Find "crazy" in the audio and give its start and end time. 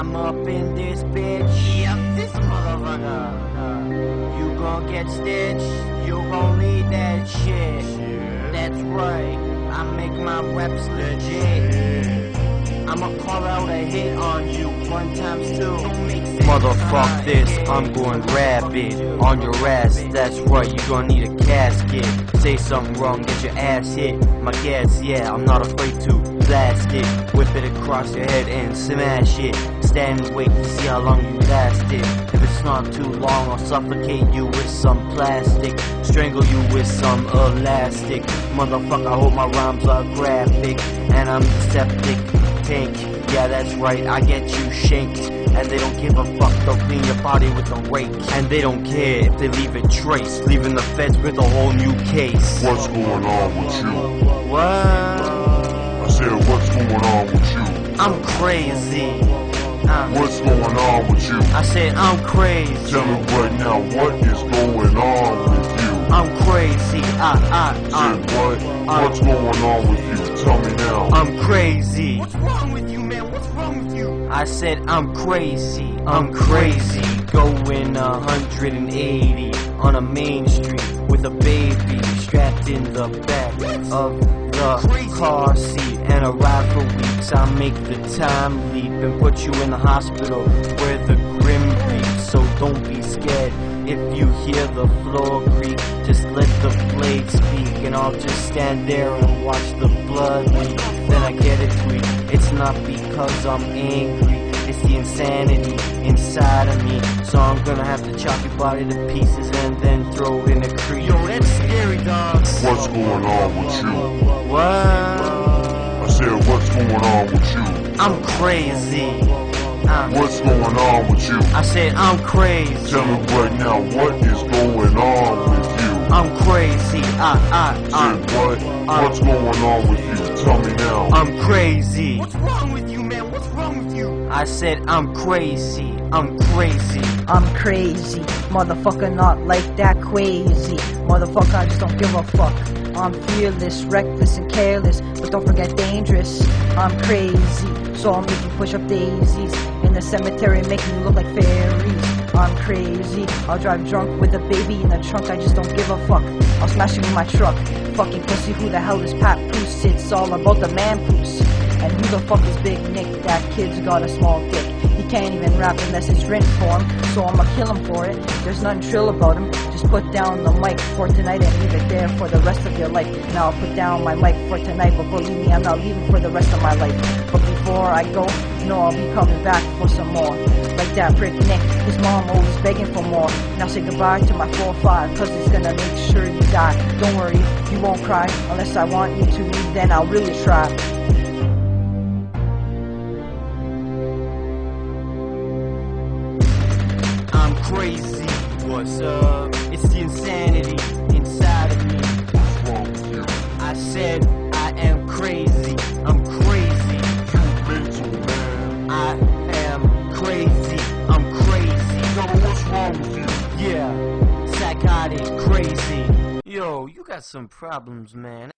58.22-59.20, 62.24-62.92, 66.42-67.00, 71.38-72.18, 75.14-75.96, 76.32-77.02, 118.24-119.30, 122.24-122.90, 126.36-127.00, 131.40-132.18, 135.14-135.96, 136.38-137.00, 137.54-138.20, 140.02-140.76, 147.00-147.94, 152.56-153.26, 197.64-198.26, 205.08-205.74, 206.42-206.98, 210.12-210.78, 211.42-212.00, 215.46-216.40